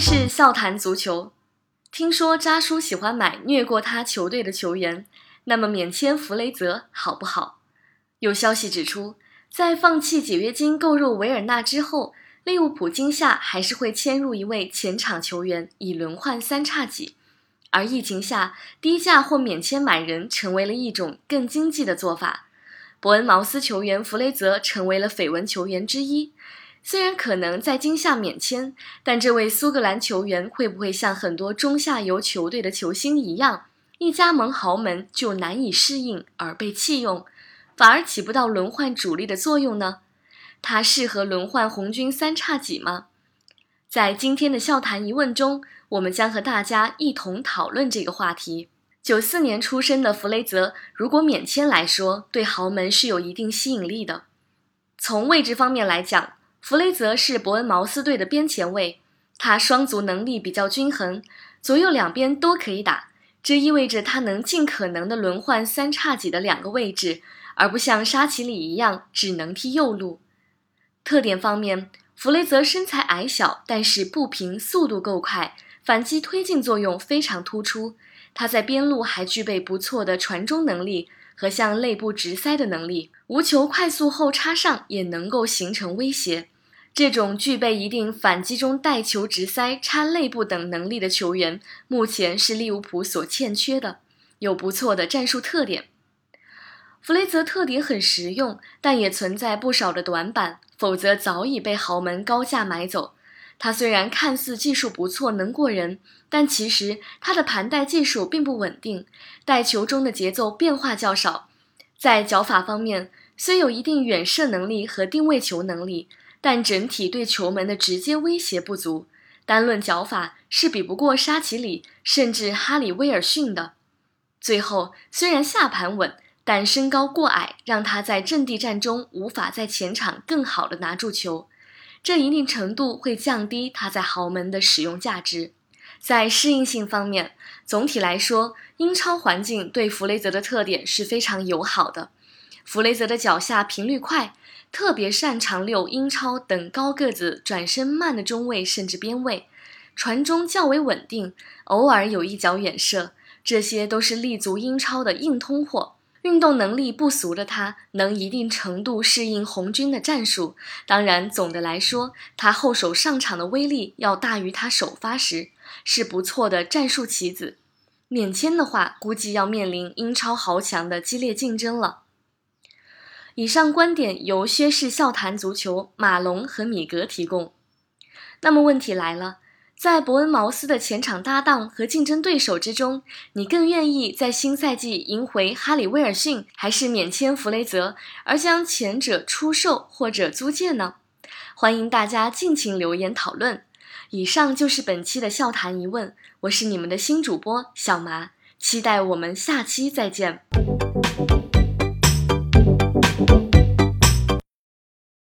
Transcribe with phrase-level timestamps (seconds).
[0.00, 1.30] 是笑谈足球。
[1.92, 5.04] 听说扎叔喜欢买虐过他球队的球员，
[5.44, 7.60] 那么免签弗雷泽好不好？
[8.20, 9.16] 有消息指出，
[9.52, 17.14] 在放弃解约金购入维尔纳之后，利物浦今夏还是会签入一位前场球员，以轮换三叉戟。
[17.70, 22.46] 而疫情下，低价或免签买人成为了一种更经济的做法。
[22.98, 26.32] 伯恩茅斯球员弗雷泽成为了绯闻球员之一。
[26.82, 33.66] 虽然可能在今夏免签，但这位苏格兰球员会不会像很多中下游球队的球星一样，
[33.98, 37.24] 一加盟豪门就难以适应而被弃用，
[37.76, 39.98] 反而起不到轮换主力的作用呢？
[40.62, 43.06] 他适合轮换红军三叉戟吗？
[43.88, 48.68] 在今天的笑谈疑问中，我们将和大家一同讨论这个话题。
[49.02, 54.24] 九四年出生的弗雷泽，如果免签来说，对豪门是有一定吸引力的。
[54.98, 59.00] 从位置方面来讲，弗雷泽是伯恩茅斯队的边前卫，
[59.38, 61.22] 他双足能力比较均衡，
[61.60, 63.08] 左右两边都可以打，
[63.42, 67.22] 这意味着他能尽可能的轮换三叉戟的两个位置，
[67.54, 70.20] 而不像沙奇里一样只能踢右路。
[71.02, 77.96] 特点方面，弗雷泽身材矮小，但是步频速度够快，反击推进作用非常突出。
[78.34, 81.08] 他在边路还具备不错的传中能力。
[81.40, 86.48] 和向内部直塞的能力，无球快速后插上也能够形成威胁。
[86.92, 94.00] 这种具备一定反击中带球直塞、插内部等能力的球员，目前是利物浦所欠缺的，
[94.40, 95.84] 有不错的战术特点。
[97.00, 103.14] 弗雷泽特点很实用，但也存在不少的短板，否则早已被豪门高价买走。
[103.62, 105.98] 他虽然看似技术不错，能过人，
[106.30, 109.04] 但其实他的盘带技术并不稳定，
[109.44, 111.50] 带球中的节奏变化较少。
[111.98, 116.08] 在脚法方面，虽有一定远射能力和定位球能力，
[116.40, 119.06] 但整体对球门的直接威胁不足。
[119.44, 123.74] 单论脚法是比不过沙奇里，甚至哈里威尔逊的。
[124.40, 126.14] 最后，虽然下盘稳，
[126.44, 131.49] 但身高过矮，让他在阵地战中无法在前场更好的拿住球。
[132.02, 135.52] 这一定程度会降低他在豪门的使用价值。
[135.98, 137.32] 在适应性方面，
[137.66, 142.08] 总体来说，英超环境对弗雷泽的特点是非常友好的。
[142.64, 144.32] 弗雷泽的脚下频率快，
[144.72, 149.46] 特别擅长溜英超等高个子、转身慢的中卫甚至边卫，
[149.94, 151.34] 传中较为稳定，
[151.64, 153.12] 偶尔有一脚远射，
[153.44, 155.96] 这些都是立足英超的硬通货。
[156.22, 160.54] 运动能力不俗的他，能一定程度适应红军的战术。
[160.86, 165.50] 当然，总的来说，他后手上场的威力要大于他首发时，
[165.84, 167.56] 是不错的战术棋子。
[168.08, 172.00] 免签的话，估计要面临英超豪强的激烈竞争了。
[173.36, 177.52] 以上观点由薛氏笑谈足球马龙和米格提供。
[178.42, 179.38] 那么问题来了。
[179.80, 183.00] 在伯恩茅斯的前场搭档和竞争对手之中，
[183.32, 190.96] 你更愿意在新赛季赢回哈里威尔逊，还是免签弗雷泽而将前者出售或者租借呢？
[191.54, 193.62] 欢迎大家尽情留言讨论。
[194.10, 200.42] 以上就是本期的笑谈疑问，我是你们的新主播小麻，期待我们下期再见。